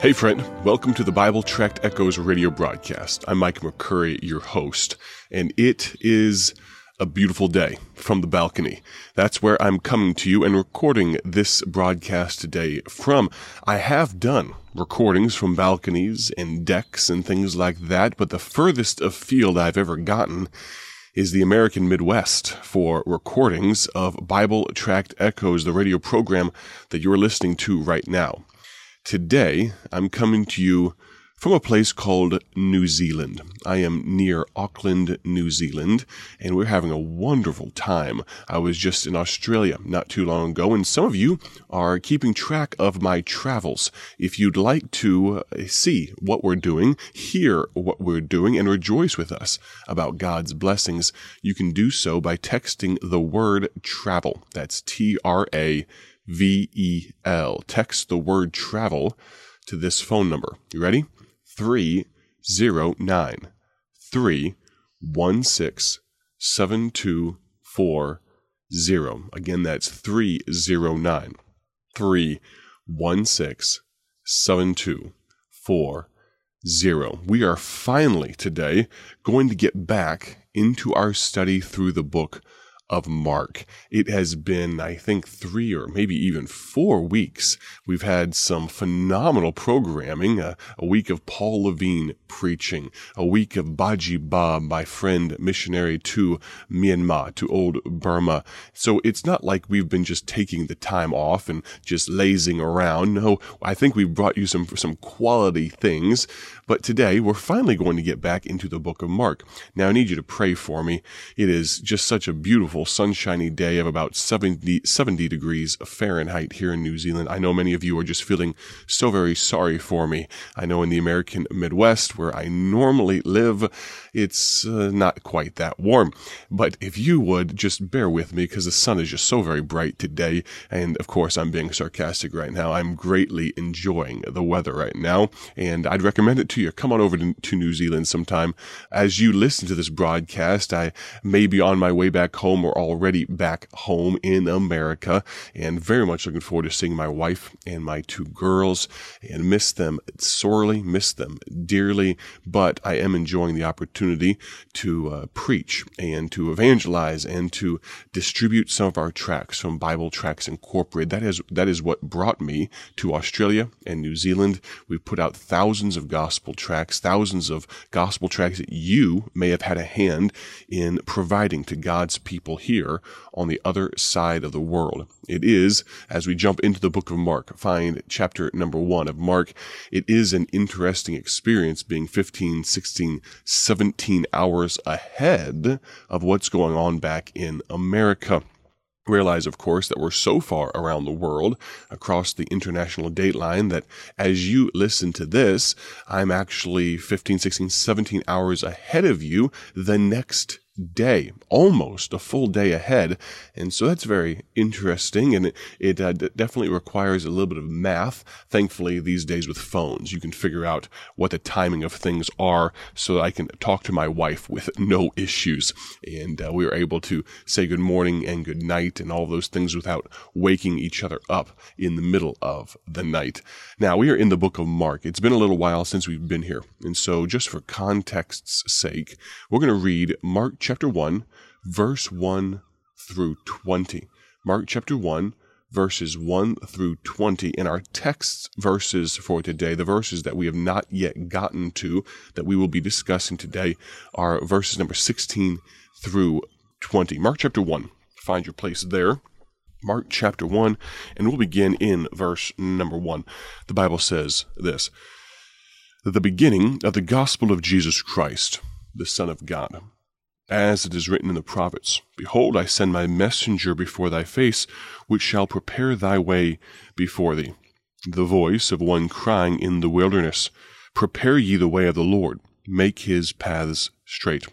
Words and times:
Hey, 0.00 0.14
friend, 0.14 0.42
welcome 0.64 0.94
to 0.94 1.04
the 1.04 1.12
Bible 1.12 1.42
Tract 1.42 1.80
Echoes 1.82 2.16
radio 2.16 2.48
broadcast. 2.48 3.22
I'm 3.28 3.36
Mike 3.36 3.60
McCurry, 3.60 4.18
your 4.22 4.40
host, 4.40 4.96
and 5.30 5.52
it 5.58 5.94
is 6.00 6.54
a 6.98 7.04
beautiful 7.04 7.48
day 7.48 7.76
from 7.92 8.22
the 8.22 8.26
balcony. 8.26 8.80
That's 9.14 9.42
where 9.42 9.60
I'm 9.62 9.78
coming 9.78 10.14
to 10.14 10.30
you 10.30 10.42
and 10.42 10.56
recording 10.56 11.18
this 11.22 11.60
broadcast 11.66 12.40
today 12.40 12.80
from. 12.88 13.28
I 13.66 13.76
have 13.76 14.18
done 14.18 14.54
recordings 14.74 15.34
from 15.34 15.54
balconies 15.54 16.32
and 16.38 16.64
decks 16.64 17.10
and 17.10 17.22
things 17.22 17.54
like 17.54 17.78
that, 17.80 18.16
but 18.16 18.30
the 18.30 18.38
furthest 18.38 19.02
afield 19.02 19.58
I've 19.58 19.76
ever 19.76 19.98
gotten 19.98 20.48
is 21.14 21.32
the 21.32 21.42
American 21.42 21.90
Midwest 21.90 22.52
for 22.62 23.02
recordings 23.04 23.86
of 23.88 24.26
Bible 24.26 24.64
Tract 24.74 25.12
Echoes, 25.18 25.64
the 25.64 25.74
radio 25.74 25.98
program 25.98 26.52
that 26.88 27.02
you're 27.02 27.18
listening 27.18 27.54
to 27.56 27.82
right 27.82 28.08
now. 28.08 28.46
Today, 29.04 29.72
I'm 29.90 30.08
coming 30.08 30.44
to 30.44 30.62
you 30.62 30.94
from 31.34 31.52
a 31.52 31.58
place 31.58 31.90
called 31.90 32.44
New 32.54 32.86
Zealand. 32.86 33.40
I 33.64 33.76
am 33.76 34.04
near 34.04 34.44
Auckland, 34.54 35.16
New 35.24 35.50
Zealand, 35.50 36.04
and 36.38 36.54
we're 36.54 36.66
having 36.66 36.90
a 36.90 36.98
wonderful 36.98 37.70
time. 37.70 38.20
I 38.46 38.58
was 38.58 38.76
just 38.76 39.06
in 39.06 39.16
Australia 39.16 39.78
not 39.82 40.10
too 40.10 40.26
long 40.26 40.50
ago, 40.50 40.74
and 40.74 40.86
some 40.86 41.06
of 41.06 41.16
you 41.16 41.40
are 41.70 41.98
keeping 41.98 42.34
track 42.34 42.76
of 42.78 43.00
my 43.00 43.22
travels. 43.22 43.90
If 44.18 44.38
you'd 44.38 44.58
like 44.58 44.90
to 44.92 45.38
uh, 45.50 45.66
see 45.66 46.12
what 46.18 46.44
we're 46.44 46.56
doing, 46.56 46.96
hear 47.14 47.68
what 47.72 48.02
we're 48.02 48.20
doing, 48.20 48.58
and 48.58 48.68
rejoice 48.68 49.16
with 49.16 49.32
us 49.32 49.58
about 49.88 50.18
God's 50.18 50.52
blessings, 50.52 51.10
you 51.40 51.54
can 51.54 51.70
do 51.70 51.90
so 51.90 52.20
by 52.20 52.36
texting 52.36 52.98
the 53.02 53.20
word 53.20 53.70
travel. 53.82 54.42
That's 54.52 54.82
T 54.82 55.16
R 55.24 55.48
A 55.54 55.86
V 56.30 56.70
E 56.72 57.10
L. 57.24 57.64
Text 57.66 58.08
the 58.08 58.16
word 58.16 58.52
travel 58.52 59.18
to 59.66 59.76
this 59.76 60.00
phone 60.00 60.30
number. 60.30 60.56
You 60.72 60.80
ready? 60.80 61.06
309 61.56 63.48
316 64.12 66.02
7240. 66.38 68.20
Again, 69.32 69.64
that's 69.64 69.88
309 69.88 71.34
316 71.96 73.82
7240. 74.24 76.06
We 77.26 77.42
are 77.42 77.56
finally 77.56 78.34
today 78.34 78.86
going 79.24 79.48
to 79.48 79.56
get 79.56 79.84
back 79.86 80.46
into 80.54 80.94
our 80.94 81.12
study 81.12 81.60
through 81.60 81.90
the 81.92 82.04
book 82.04 82.40
of 82.90 83.08
Mark. 83.08 83.64
It 83.90 84.08
has 84.10 84.34
been, 84.34 84.80
I 84.80 84.96
think, 84.96 85.26
three 85.26 85.72
or 85.72 85.86
maybe 85.86 86.14
even 86.16 86.46
four 86.46 87.00
weeks. 87.00 87.56
We've 87.86 88.02
had 88.02 88.34
some 88.34 88.66
phenomenal 88.66 89.52
programming, 89.52 90.40
uh, 90.40 90.56
a 90.76 90.84
week 90.84 91.08
of 91.08 91.24
Paul 91.24 91.64
Levine 91.64 92.14
preaching, 92.26 92.90
a 93.16 93.24
week 93.24 93.56
of 93.56 93.76
Baji 93.76 94.16
Ba, 94.16 94.60
my 94.60 94.84
friend 94.84 95.38
missionary 95.38 95.98
to 95.98 96.40
Myanmar, 96.70 97.34
to 97.36 97.48
old 97.48 97.82
Burma. 97.84 98.42
So 98.72 99.00
it's 99.04 99.24
not 99.24 99.44
like 99.44 99.66
we've 99.68 99.88
been 99.88 100.04
just 100.04 100.26
taking 100.26 100.66
the 100.66 100.74
time 100.74 101.14
off 101.14 101.48
and 101.48 101.62
just 101.84 102.08
lazing 102.08 102.60
around. 102.60 103.14
No, 103.14 103.38
I 103.62 103.74
think 103.74 103.94
we've 103.94 104.12
brought 104.14 104.36
you 104.36 104.46
some, 104.46 104.66
some 104.76 104.96
quality 104.96 105.68
things. 105.68 106.26
But 106.66 106.82
today 106.82 107.20
we're 107.20 107.34
finally 107.34 107.76
going 107.76 107.96
to 107.96 108.02
get 108.02 108.20
back 108.20 108.46
into 108.46 108.68
the 108.68 108.80
book 108.80 109.02
of 109.02 109.10
Mark. 109.10 109.44
Now 109.76 109.88
I 109.88 109.92
need 109.92 110.10
you 110.10 110.16
to 110.16 110.22
pray 110.22 110.54
for 110.54 110.82
me. 110.82 111.02
It 111.36 111.48
is 111.48 111.78
just 111.78 112.06
such 112.06 112.26
a 112.26 112.32
beautiful 112.32 112.79
sunshiny 112.84 113.50
day 113.50 113.78
of 113.78 113.86
about 113.86 114.16
70, 114.16 114.82
70 114.84 115.28
degrees 115.28 115.76
Fahrenheit 115.84 116.54
here 116.54 116.72
in 116.72 116.82
New 116.82 116.98
Zealand. 116.98 117.28
I 117.28 117.38
know 117.38 117.52
many 117.52 117.74
of 117.74 117.84
you 117.84 117.98
are 117.98 118.04
just 118.04 118.24
feeling 118.24 118.54
so 118.86 119.10
very 119.10 119.34
sorry 119.34 119.78
for 119.78 120.06
me. 120.06 120.28
I 120.56 120.66
know 120.66 120.82
in 120.82 120.88
the 120.88 120.98
American 120.98 121.46
Midwest 121.50 122.18
where 122.18 122.34
I 122.34 122.48
normally 122.48 123.20
live, 123.22 123.70
it's 124.12 124.66
uh, 124.66 124.90
not 124.92 125.22
quite 125.22 125.56
that 125.56 125.78
warm. 125.78 126.12
But 126.50 126.76
if 126.80 126.98
you 126.98 127.20
would 127.20 127.56
just 127.56 127.90
bear 127.90 128.08
with 128.08 128.32
me 128.32 128.44
because 128.44 128.64
the 128.64 128.72
sun 128.72 128.98
is 128.98 129.10
just 129.10 129.26
so 129.26 129.42
very 129.42 129.60
bright 129.60 129.98
today. 129.98 130.42
And 130.70 130.96
of 130.98 131.06
course, 131.06 131.36
I'm 131.36 131.50
being 131.50 131.72
sarcastic 131.72 132.34
right 132.34 132.52
now. 132.52 132.72
I'm 132.72 132.94
greatly 132.94 133.52
enjoying 133.56 134.22
the 134.26 134.42
weather 134.42 134.72
right 134.72 134.96
now. 134.96 135.30
And 135.56 135.86
I'd 135.86 136.02
recommend 136.02 136.38
it 136.38 136.48
to 136.50 136.60
you. 136.60 136.72
Come 136.72 136.92
on 136.92 137.00
over 137.00 137.16
to, 137.16 137.34
to 137.34 137.56
New 137.56 137.72
Zealand 137.72 138.08
sometime. 138.08 138.54
As 138.90 139.20
you 139.20 139.32
listen 139.32 139.68
to 139.68 139.74
this 139.74 139.88
broadcast, 139.88 140.72
I 140.72 140.92
may 141.22 141.46
be 141.46 141.60
on 141.60 141.78
my 141.78 141.92
way 141.92 142.08
back 142.08 142.36
home 142.36 142.64
or 142.70 142.78
already 142.78 143.24
back 143.24 143.68
home 143.72 144.18
in 144.22 144.48
America 144.48 145.22
and 145.54 145.80
very 145.80 146.06
much 146.06 146.26
looking 146.26 146.40
forward 146.40 146.64
to 146.64 146.70
seeing 146.70 146.94
my 146.94 147.08
wife 147.08 147.54
and 147.66 147.84
my 147.84 148.00
two 148.02 148.24
girls 148.24 148.88
and 149.28 149.48
miss 149.48 149.72
them 149.72 149.98
sorely, 150.18 150.82
miss 150.82 151.12
them 151.12 151.38
dearly, 151.66 152.16
but 152.46 152.80
I 152.84 152.94
am 152.94 153.14
enjoying 153.14 153.54
the 153.54 153.64
opportunity 153.64 154.38
to 154.74 155.08
uh, 155.08 155.26
preach 155.34 155.84
and 155.98 156.30
to 156.32 156.52
evangelize 156.52 157.24
and 157.24 157.52
to 157.54 157.80
distribute 158.12 158.70
some 158.70 158.86
of 158.86 158.98
our 158.98 159.12
tracts 159.12 159.58
from 159.58 159.78
Bible 159.78 160.10
Tracts 160.10 160.48
Incorporated. 160.48 161.10
That 161.10 161.22
is, 161.22 161.40
that 161.50 161.68
is 161.68 161.82
what 161.82 162.02
brought 162.02 162.40
me 162.40 162.68
to 162.96 163.14
Australia 163.14 163.70
and 163.86 164.00
New 164.00 164.16
Zealand. 164.16 164.60
We've 164.88 165.04
put 165.04 165.18
out 165.18 165.36
thousands 165.36 165.96
of 165.96 166.08
gospel 166.08 166.54
tracts, 166.54 166.98
thousands 166.98 167.50
of 167.50 167.66
gospel 167.90 168.28
tracts 168.28 168.58
that 168.58 168.72
you 168.72 169.30
may 169.34 169.48
have 169.50 169.62
had 169.62 169.78
a 169.78 169.84
hand 169.84 170.32
in 170.68 170.98
providing 171.06 171.64
to 171.64 171.76
God's 171.76 172.18
people 172.18 172.56
here 172.60 173.00
on 173.34 173.48
the 173.48 173.60
other 173.64 173.90
side 173.96 174.44
of 174.44 174.52
the 174.52 174.60
world. 174.60 175.06
It 175.28 175.44
is, 175.44 175.84
as 176.08 176.26
we 176.26 176.34
jump 176.34 176.60
into 176.60 176.80
the 176.80 176.90
book 176.90 177.10
of 177.10 177.18
Mark, 177.18 177.56
find 177.56 178.02
chapter 178.08 178.50
number 178.54 178.78
one 178.78 179.08
of 179.08 179.18
Mark, 179.18 179.52
it 179.90 180.04
is 180.08 180.32
an 180.32 180.46
interesting 180.52 181.14
experience 181.14 181.82
being 181.82 182.06
15, 182.06 182.64
16, 182.64 183.20
17 183.44 184.26
hours 184.32 184.78
ahead 184.86 185.80
of 186.08 186.22
what's 186.22 186.48
going 186.48 186.76
on 186.76 186.98
back 186.98 187.32
in 187.34 187.62
America. 187.68 188.42
Realize, 189.06 189.46
of 189.46 189.58
course, 189.58 189.88
that 189.88 189.98
we're 189.98 190.10
so 190.10 190.40
far 190.40 190.70
around 190.74 191.04
the 191.04 191.10
world 191.10 191.56
across 191.90 192.32
the 192.32 192.46
international 192.50 193.08
date 193.08 193.34
line 193.34 193.68
that 193.68 193.84
as 194.18 194.48
you 194.48 194.70
listen 194.74 195.12
to 195.14 195.26
this, 195.26 195.74
I'm 196.06 196.30
actually 196.30 196.96
15, 196.96 197.38
16, 197.38 197.70
17 197.70 198.22
hours 198.28 198.62
ahead 198.62 199.04
of 199.04 199.22
you 199.22 199.50
the 199.74 199.98
next 199.98 200.60
day, 200.80 201.32
almost 201.48 202.12
a 202.12 202.18
full 202.18 202.46
day 202.46 202.72
ahead. 202.72 203.18
And 203.54 203.72
so 203.72 203.86
that's 203.86 204.04
very 204.04 204.42
interesting. 204.54 205.34
And 205.34 205.46
it, 205.46 205.56
it 205.78 206.00
uh, 206.00 206.12
d- 206.12 206.30
definitely 206.34 206.72
requires 206.72 207.24
a 207.24 207.30
little 207.30 207.46
bit 207.46 207.58
of 207.58 207.64
math. 207.64 208.24
Thankfully, 208.48 208.98
these 208.98 209.24
days 209.24 209.46
with 209.46 209.58
phones, 209.58 210.12
you 210.12 210.20
can 210.20 210.32
figure 210.32 210.64
out 210.64 210.88
what 211.16 211.30
the 211.30 211.38
timing 211.38 211.84
of 211.84 211.92
things 211.92 212.30
are 212.38 212.72
so 212.94 213.14
that 213.14 213.22
I 213.22 213.30
can 213.30 213.48
talk 213.60 213.82
to 213.84 213.92
my 213.92 214.08
wife 214.08 214.48
with 214.48 214.70
no 214.78 215.10
issues. 215.16 215.72
And 216.06 216.40
uh, 216.40 216.50
we 216.52 216.66
are 216.66 216.74
able 216.74 217.00
to 217.02 217.24
say 217.44 217.66
good 217.66 217.80
morning 217.80 218.26
and 218.26 218.44
good 218.44 218.62
night 218.62 219.00
and 219.00 219.12
all 219.12 219.26
those 219.26 219.48
things 219.48 219.76
without 219.76 220.10
waking 220.34 220.78
each 220.78 221.04
other 221.04 221.20
up 221.28 221.50
in 221.78 221.96
the 221.96 222.02
middle 222.02 222.36
of 222.40 222.76
the 222.88 223.04
night. 223.04 223.42
Now, 223.78 223.96
we 223.96 224.10
are 224.10 224.16
in 224.16 224.28
the 224.28 224.36
book 224.36 224.58
of 224.58 224.66
Mark. 224.66 225.04
It's 225.04 225.20
been 225.20 225.32
a 225.32 225.38
little 225.38 225.58
while 225.58 225.84
since 225.84 226.08
we've 226.08 226.28
been 226.28 226.42
here. 226.42 226.62
And 226.82 226.96
so 226.96 227.26
just 227.26 227.48
for 227.48 227.60
context's 227.60 228.64
sake, 228.72 229.16
we're 229.50 229.60
going 229.60 229.68
to 229.68 229.74
read 229.74 230.16
Mark 230.22 230.54
chapter 230.58 230.69
1, 230.70 231.24
verse 231.64 232.12
1 232.12 232.62
through 232.96 233.36
20. 233.44 234.08
Mark 234.46 234.64
chapter 234.68 234.96
1, 234.96 235.34
verses 235.70 236.16
1 236.16 236.56
through 236.66 236.96
20. 236.96 237.56
And 237.58 237.66
our 237.66 237.80
text 237.92 238.50
verses 238.56 239.16
for 239.16 239.42
today, 239.42 239.74
the 239.74 239.84
verses 239.84 240.22
that 240.22 240.36
we 240.36 240.46
have 240.46 240.54
not 240.54 240.86
yet 240.88 241.28
gotten 241.28 241.72
to, 241.72 242.04
that 242.34 242.46
we 242.46 242.56
will 242.56 242.68
be 242.68 242.80
discussing 242.80 243.36
today, 243.36 243.76
are 244.14 244.44
verses 244.44 244.78
number 244.78 244.94
16 244.94 245.58
through 246.02 246.42
20. 246.80 247.18
Mark 247.18 247.38
chapter 247.38 247.60
1. 247.60 247.90
Find 248.22 248.46
your 248.46 248.54
place 248.54 248.82
there. 248.82 249.20
Mark 249.82 250.06
chapter 250.08 250.46
1, 250.46 250.76
and 251.16 251.26
we'll 251.26 251.38
begin 251.38 251.74
in 251.76 252.06
verse 252.12 252.52
number 252.58 252.98
1. 252.98 253.24
The 253.66 253.74
Bible 253.74 253.98
says 253.98 254.44
this 254.56 254.90
The 256.04 256.20
beginning 256.20 256.80
of 256.84 256.92
the 256.92 257.00
gospel 257.00 257.50
of 257.50 257.62
Jesus 257.62 258.02
Christ, 258.02 258.60
the 258.94 259.06
Son 259.06 259.30
of 259.30 259.46
God 259.46 259.80
as 260.50 260.84
it 260.84 260.94
is 260.94 261.08
written 261.08 261.28
in 261.28 261.34
the 261.34 261.42
prophets 261.42 262.02
Behold, 262.16 262.56
I 262.56 262.64
send 262.64 262.92
my 262.92 263.06
messenger 263.06 263.74
before 263.74 264.10
thy 264.10 264.24
face, 264.24 264.66
which 265.06 265.22
shall 265.22 265.46
prepare 265.46 265.94
thy 265.94 266.18
way 266.18 266.58
before 266.96 267.34
thee. 267.34 267.54
The 268.06 268.24
voice 268.24 268.72
of 268.72 268.80
one 268.80 269.08
crying 269.08 269.58
in 269.58 269.80
the 269.80 269.88
wilderness, 269.88 270.50
Prepare 270.94 271.38
ye 271.38 271.56
the 271.56 271.68
way 271.68 271.86
of 271.86 271.94
the 271.94 272.02
Lord, 272.02 272.40
make 272.66 273.00
his 273.00 273.32
paths 273.32 273.90
straight. 274.04 274.46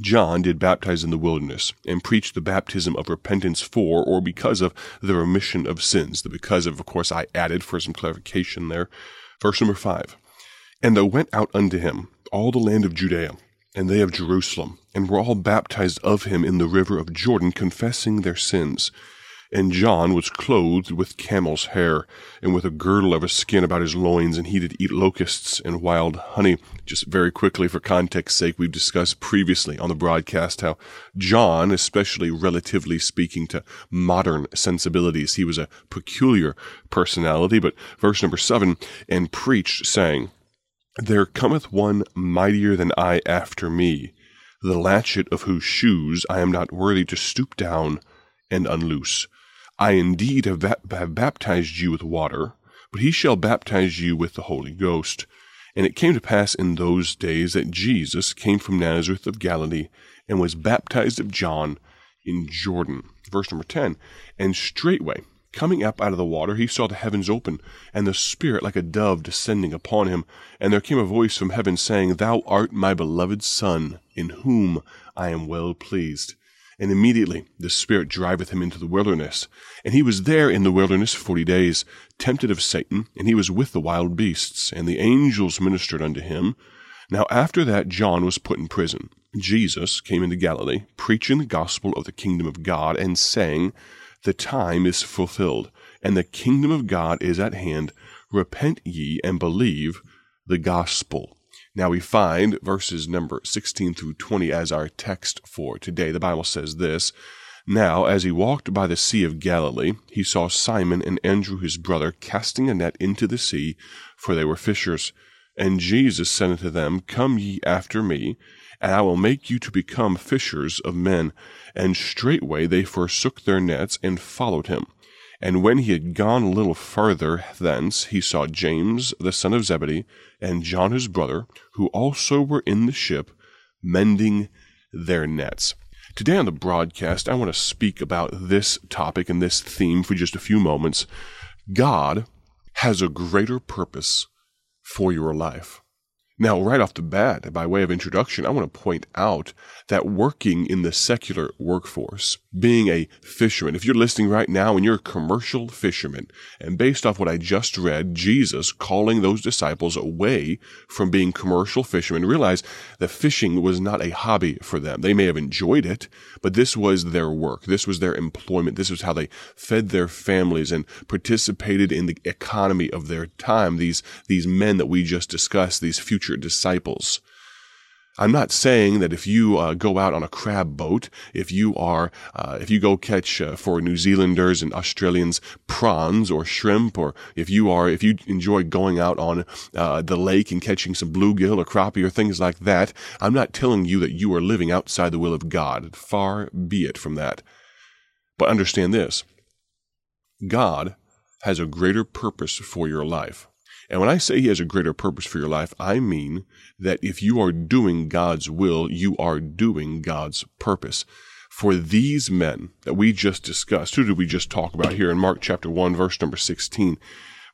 John 0.00 0.42
did 0.42 0.58
baptize 0.58 1.04
in 1.04 1.10
the 1.10 1.18
wilderness, 1.18 1.72
and 1.86 2.02
preached 2.02 2.34
the 2.34 2.40
baptism 2.40 2.96
of 2.96 3.08
repentance 3.08 3.60
for 3.60 4.04
or 4.04 4.20
because 4.20 4.60
of 4.60 4.74
the 5.00 5.14
remission 5.14 5.66
of 5.66 5.82
sins. 5.82 6.22
The 6.22 6.28
because 6.28 6.66
of, 6.66 6.80
of 6.80 6.86
course, 6.86 7.12
I 7.12 7.26
added 7.34 7.62
for 7.62 7.78
some 7.78 7.94
clarification 7.94 8.68
there. 8.68 8.90
Verse 9.40 9.60
number 9.60 9.74
five. 9.74 10.16
And 10.82 10.96
there 10.96 11.04
went 11.04 11.28
out 11.32 11.50
unto 11.54 11.78
him 11.78 12.08
all 12.32 12.50
the 12.50 12.58
land 12.58 12.84
of 12.84 12.94
Judea 12.94 13.36
and 13.74 13.90
they 13.90 14.00
of 14.00 14.12
Jerusalem, 14.12 14.78
and 14.94 15.08
were 15.08 15.18
all 15.18 15.34
baptized 15.34 15.98
of 16.04 16.24
him 16.24 16.44
in 16.44 16.58
the 16.58 16.66
river 16.68 16.98
of 16.98 17.12
Jordan, 17.12 17.52
confessing 17.52 18.20
their 18.20 18.36
sins. 18.36 18.92
And 19.52 19.70
John 19.70 20.14
was 20.14 20.30
clothed 20.30 20.90
with 20.90 21.16
camel's 21.16 21.66
hair, 21.66 22.06
and 22.42 22.52
with 22.52 22.64
a 22.64 22.70
girdle 22.70 23.14
of 23.14 23.22
a 23.22 23.28
skin 23.28 23.62
about 23.62 23.82
his 23.82 23.94
loins, 23.94 24.36
and 24.36 24.48
he 24.48 24.58
did 24.58 24.74
eat 24.80 24.90
locusts 24.90 25.60
and 25.60 25.80
wild 25.80 26.16
honey. 26.16 26.58
Just 26.86 27.06
very 27.06 27.30
quickly, 27.30 27.68
for 27.68 27.78
context 27.78 28.36
sake, 28.36 28.58
we've 28.58 28.72
discussed 28.72 29.20
previously 29.20 29.78
on 29.78 29.88
the 29.88 29.94
broadcast 29.94 30.62
how 30.62 30.76
John, 31.16 31.70
especially 31.70 32.32
relatively 32.32 32.98
speaking 32.98 33.46
to 33.48 33.62
modern 33.90 34.46
sensibilities, 34.54 35.34
he 35.36 35.44
was 35.44 35.58
a 35.58 35.68
peculiar 35.88 36.56
personality. 36.90 37.60
But 37.60 37.74
verse 37.98 38.22
number 38.22 38.38
seven, 38.38 38.76
and 39.08 39.30
preached, 39.30 39.86
saying, 39.86 40.30
There 40.96 41.26
cometh 41.26 41.72
one 41.72 42.04
mightier 42.14 42.76
than 42.76 42.92
I 42.96 43.20
after 43.26 43.68
me, 43.68 44.12
the 44.62 44.78
latchet 44.78 45.26
of 45.32 45.42
whose 45.42 45.64
shoes 45.64 46.24
I 46.30 46.38
am 46.38 46.52
not 46.52 46.72
worthy 46.72 47.04
to 47.06 47.16
stoop 47.16 47.56
down 47.56 47.98
and 48.48 48.64
unloose. 48.64 49.26
I 49.76 49.92
indeed 49.92 50.44
have, 50.44 50.62
have 50.62 51.14
baptized 51.14 51.78
you 51.78 51.90
with 51.90 52.04
water, 52.04 52.52
but 52.92 53.00
he 53.00 53.10
shall 53.10 53.34
baptize 53.34 54.00
you 54.00 54.16
with 54.16 54.34
the 54.34 54.42
Holy 54.42 54.70
Ghost. 54.70 55.26
And 55.74 55.84
it 55.84 55.96
came 55.96 56.14
to 56.14 56.20
pass 56.20 56.54
in 56.54 56.76
those 56.76 57.16
days 57.16 57.54
that 57.54 57.72
Jesus 57.72 58.32
came 58.32 58.60
from 58.60 58.78
Nazareth 58.78 59.26
of 59.26 59.40
Galilee 59.40 59.88
and 60.28 60.40
was 60.40 60.54
baptized 60.54 61.18
of 61.18 61.32
John 61.32 61.76
in 62.24 62.46
Jordan. 62.48 63.02
Verse 63.32 63.50
number 63.50 63.64
10 63.64 63.96
And 64.38 64.54
straightway, 64.54 65.22
coming 65.54 65.82
up 65.82 66.00
out 66.00 66.12
of 66.12 66.18
the 66.18 66.24
water, 66.24 66.56
he 66.56 66.66
saw 66.66 66.86
the 66.86 66.94
heavens 66.94 67.30
open, 67.30 67.60
and 67.92 68.06
the 68.06 68.12
Spirit 68.12 68.62
like 68.62 68.76
a 68.76 68.82
dove 68.82 69.22
descending 69.22 69.72
upon 69.72 70.08
him. 70.08 70.24
And 70.60 70.72
there 70.72 70.80
came 70.80 70.98
a 70.98 71.04
voice 71.04 71.36
from 71.36 71.50
heaven 71.50 71.76
saying, 71.76 72.14
Thou 72.14 72.42
art 72.46 72.72
my 72.72 72.92
beloved 72.94 73.42
Son, 73.42 74.00
in 74.14 74.30
whom 74.30 74.82
I 75.16 75.30
am 75.30 75.46
well 75.46 75.74
pleased. 75.74 76.34
And 76.78 76.90
immediately 76.90 77.44
the 77.58 77.70
Spirit 77.70 78.08
driveth 78.08 78.50
him 78.50 78.62
into 78.62 78.78
the 78.78 78.86
wilderness. 78.86 79.46
And 79.84 79.94
he 79.94 80.02
was 80.02 80.24
there 80.24 80.50
in 80.50 80.64
the 80.64 80.72
wilderness 80.72 81.14
forty 81.14 81.44
days, 81.44 81.84
tempted 82.18 82.50
of 82.50 82.60
Satan, 82.60 83.06
and 83.16 83.28
he 83.28 83.34
was 83.34 83.50
with 83.50 83.72
the 83.72 83.80
wild 83.80 84.16
beasts, 84.16 84.72
and 84.72 84.88
the 84.88 84.98
angels 84.98 85.60
ministered 85.60 86.02
unto 86.02 86.20
him. 86.20 86.56
Now 87.10 87.26
after 87.30 87.64
that 87.64 87.88
John 87.88 88.24
was 88.24 88.38
put 88.38 88.58
in 88.58 88.66
prison. 88.66 89.10
Jesus 89.36 90.00
came 90.00 90.22
into 90.22 90.36
Galilee, 90.36 90.82
preaching 90.96 91.38
the 91.38 91.44
gospel 91.44 91.92
of 91.92 92.04
the 92.04 92.12
kingdom 92.12 92.46
of 92.46 92.62
God, 92.62 92.96
and 92.96 93.18
saying, 93.18 93.72
The 94.24 94.32
time 94.32 94.86
is 94.86 95.02
fulfilled, 95.02 95.70
and 96.02 96.16
the 96.16 96.24
kingdom 96.24 96.70
of 96.70 96.86
God 96.86 97.22
is 97.22 97.38
at 97.38 97.52
hand. 97.52 97.92
Repent 98.32 98.80
ye 98.82 99.20
and 99.22 99.38
believe 99.38 100.00
the 100.46 100.56
gospel. 100.56 101.36
Now 101.74 101.90
we 101.90 102.00
find 102.00 102.58
verses 102.62 103.06
number 103.06 103.42
16 103.44 103.92
through 103.94 104.14
20 104.14 104.50
as 104.50 104.72
our 104.72 104.88
text 104.88 105.46
for 105.46 105.78
today. 105.78 106.10
The 106.10 106.20
Bible 106.20 106.44
says 106.44 106.76
this 106.76 107.12
Now, 107.66 108.06
as 108.06 108.22
he 108.22 108.30
walked 108.30 108.72
by 108.72 108.86
the 108.86 108.96
Sea 108.96 109.24
of 109.24 109.40
Galilee, 109.40 109.92
he 110.10 110.22
saw 110.22 110.48
Simon 110.48 111.02
and 111.02 111.20
Andrew 111.22 111.58
his 111.58 111.76
brother 111.76 112.10
casting 112.10 112.70
a 112.70 112.74
net 112.74 112.96
into 112.98 113.26
the 113.26 113.38
sea, 113.38 113.76
for 114.16 114.34
they 114.34 114.44
were 114.44 114.56
fishers. 114.56 115.12
And 115.56 115.80
Jesus 115.80 116.30
said 116.30 116.50
unto 116.50 116.70
them, 116.70 117.00
Come 117.00 117.38
ye 117.38 117.60
after 117.64 118.02
me, 118.02 118.38
and 118.80 118.92
I 118.92 119.00
will 119.02 119.16
make 119.16 119.50
you 119.50 119.58
to 119.58 119.70
become 119.70 120.16
fishers 120.16 120.80
of 120.80 120.94
men. 120.94 121.32
And 121.74 121.96
straightway 121.96 122.66
they 122.66 122.84
forsook 122.84 123.42
their 123.42 123.60
nets 123.60 123.98
and 124.02 124.20
followed 124.20 124.66
him. 124.66 124.86
And 125.40 125.62
when 125.62 125.78
he 125.78 125.92
had 125.92 126.14
gone 126.14 126.42
a 126.44 126.50
little 126.50 126.74
farther 126.74 127.44
thence, 127.58 128.06
he 128.06 128.20
saw 128.20 128.46
James 128.46 129.12
the 129.20 129.32
son 129.32 129.52
of 129.52 129.64
Zebedee, 129.64 130.04
and 130.40 130.62
John 130.62 130.92
his 130.92 131.08
brother, 131.08 131.46
who 131.74 131.88
also 131.88 132.40
were 132.40 132.62
in 132.66 132.86
the 132.86 132.92
ship, 132.92 133.30
mending 133.82 134.48
their 134.92 135.26
nets. 135.26 135.74
Today 136.14 136.36
on 136.36 136.44
the 136.44 136.52
broadcast, 136.52 137.28
I 137.28 137.34
want 137.34 137.52
to 137.52 137.58
speak 137.58 138.00
about 138.00 138.30
this 138.32 138.78
topic 138.88 139.28
and 139.28 139.42
this 139.42 139.60
theme 139.60 140.02
for 140.02 140.14
just 140.14 140.36
a 140.36 140.40
few 140.40 140.60
moments. 140.60 141.06
God 141.72 142.26
has 142.74 143.02
a 143.02 143.08
greater 143.08 143.58
purpose 143.58 144.26
for 144.82 145.12
your 145.12 145.34
life. 145.34 145.82
Now, 146.36 146.60
right 146.60 146.80
off 146.80 146.94
the 146.94 147.02
bat, 147.02 147.52
by 147.52 147.64
way 147.64 147.84
of 147.84 147.92
introduction, 147.92 148.44
I 148.44 148.50
want 148.50 148.72
to 148.72 148.80
point 148.80 149.06
out 149.14 149.52
that 149.86 150.04
working 150.04 150.66
in 150.66 150.82
the 150.82 150.90
secular 150.90 151.50
workforce, 151.60 152.38
being 152.58 152.88
a 152.88 153.06
fisherman, 153.22 153.76
if 153.76 153.84
you're 153.84 153.94
listening 153.94 154.28
right 154.28 154.48
now 154.48 154.74
and 154.74 154.84
you're 154.84 154.96
a 154.96 154.98
commercial 154.98 155.68
fisherman, 155.68 156.26
and 156.60 156.76
based 156.76 157.06
off 157.06 157.20
what 157.20 157.28
I 157.28 157.36
just 157.36 157.78
read, 157.78 158.16
Jesus 158.16 158.72
calling 158.72 159.22
those 159.22 159.42
disciples 159.42 159.96
away 159.96 160.58
from 160.88 161.08
being 161.08 161.30
commercial 161.30 161.84
fishermen, 161.84 162.26
realize 162.26 162.64
that 162.98 163.08
fishing 163.08 163.62
was 163.62 163.80
not 163.80 164.02
a 164.02 164.10
hobby 164.10 164.58
for 164.60 164.80
them. 164.80 165.02
They 165.02 165.14
may 165.14 165.26
have 165.26 165.36
enjoyed 165.36 165.86
it, 165.86 166.08
but 166.42 166.54
this 166.54 166.76
was 166.76 167.12
their 167.12 167.30
work. 167.30 167.66
This 167.66 167.86
was 167.86 168.00
their 168.00 168.14
employment. 168.14 168.76
This 168.76 168.90
was 168.90 169.02
how 169.02 169.12
they 169.12 169.28
fed 169.54 169.90
their 169.90 170.08
families 170.08 170.72
and 170.72 170.84
participated 171.06 171.92
in 171.92 172.06
the 172.06 172.18
economy 172.24 172.90
of 172.90 173.06
their 173.06 173.26
time. 173.26 173.76
These, 173.76 174.02
these 174.26 174.48
men 174.48 174.78
that 174.78 174.86
we 174.86 175.04
just 175.04 175.30
discussed, 175.30 175.80
these 175.80 176.00
future 176.00 176.23
future 176.24 176.36
disciples. 176.36 177.20
I'm 178.16 178.30
not 178.30 178.52
saying 178.52 179.00
that 179.00 179.12
if 179.12 179.26
you 179.26 179.58
uh, 179.58 179.74
go 179.74 179.98
out 179.98 180.14
on 180.14 180.22
a 180.22 180.28
crab 180.28 180.76
boat, 180.76 181.10
if 181.32 181.50
you 181.50 181.74
are, 181.74 182.12
uh, 182.36 182.58
if 182.60 182.70
you 182.70 182.78
go 182.78 182.96
catch 182.96 183.40
uh, 183.40 183.56
for 183.56 183.80
New 183.80 183.96
Zealanders 183.96 184.62
and 184.62 184.72
Australians 184.72 185.40
prawns 185.66 186.30
or 186.30 186.44
shrimp, 186.44 186.96
or 186.96 187.12
if 187.34 187.50
you 187.50 187.72
are, 187.72 187.88
if 187.88 188.04
you 188.04 188.16
enjoy 188.28 188.62
going 188.62 189.00
out 189.00 189.18
on 189.18 189.44
uh, 189.74 190.00
the 190.00 190.16
lake 190.16 190.52
and 190.52 190.62
catching 190.62 190.94
some 190.94 191.12
bluegill 191.12 191.58
or 191.58 191.64
crappie 191.64 192.04
or 192.04 192.10
things 192.10 192.38
like 192.38 192.60
that, 192.60 192.92
I'm 193.20 193.34
not 193.34 193.52
telling 193.52 193.84
you 193.84 193.98
that 193.98 194.12
you 194.12 194.32
are 194.34 194.40
living 194.40 194.70
outside 194.70 195.10
the 195.10 195.18
will 195.18 195.34
of 195.34 195.48
God. 195.48 195.96
Far 195.96 196.50
be 196.50 196.84
it 196.84 196.96
from 196.96 197.16
that. 197.16 197.42
But 198.38 198.48
understand 198.48 198.94
this: 198.94 199.24
God 200.46 200.94
has 201.42 201.58
a 201.58 201.66
greater 201.66 202.04
purpose 202.04 202.56
for 202.58 202.86
your 202.86 203.04
life. 203.04 203.48
And 203.90 204.00
when 204.00 204.08
I 204.08 204.18
say 204.18 204.40
He 204.40 204.48
has 204.48 204.60
a 204.60 204.64
greater 204.64 204.92
purpose 204.92 205.26
for 205.26 205.38
your 205.38 205.48
life, 205.48 205.74
I 205.78 206.00
mean 206.00 206.44
that 206.78 206.98
if 207.02 207.22
you 207.22 207.40
are 207.40 207.52
doing 207.52 208.08
God's 208.08 208.50
will, 208.50 208.90
you 208.90 209.16
are 209.18 209.40
doing 209.40 210.02
God's 210.02 210.44
purpose. 210.58 211.04
For 211.50 211.76
these 211.76 212.30
men 212.30 212.70
that 212.82 212.94
we 212.94 213.12
just 213.12 213.44
discussed, 213.44 213.94
who 213.94 214.04
did 214.04 214.18
we 214.18 214.26
just 214.26 214.50
talk 214.50 214.74
about 214.74 214.94
here 214.94 215.10
in 215.10 215.18
Mark 215.18 215.40
chapter 215.40 215.70
1, 215.70 215.94
verse 215.94 216.20
number 216.20 216.36
16? 216.36 216.98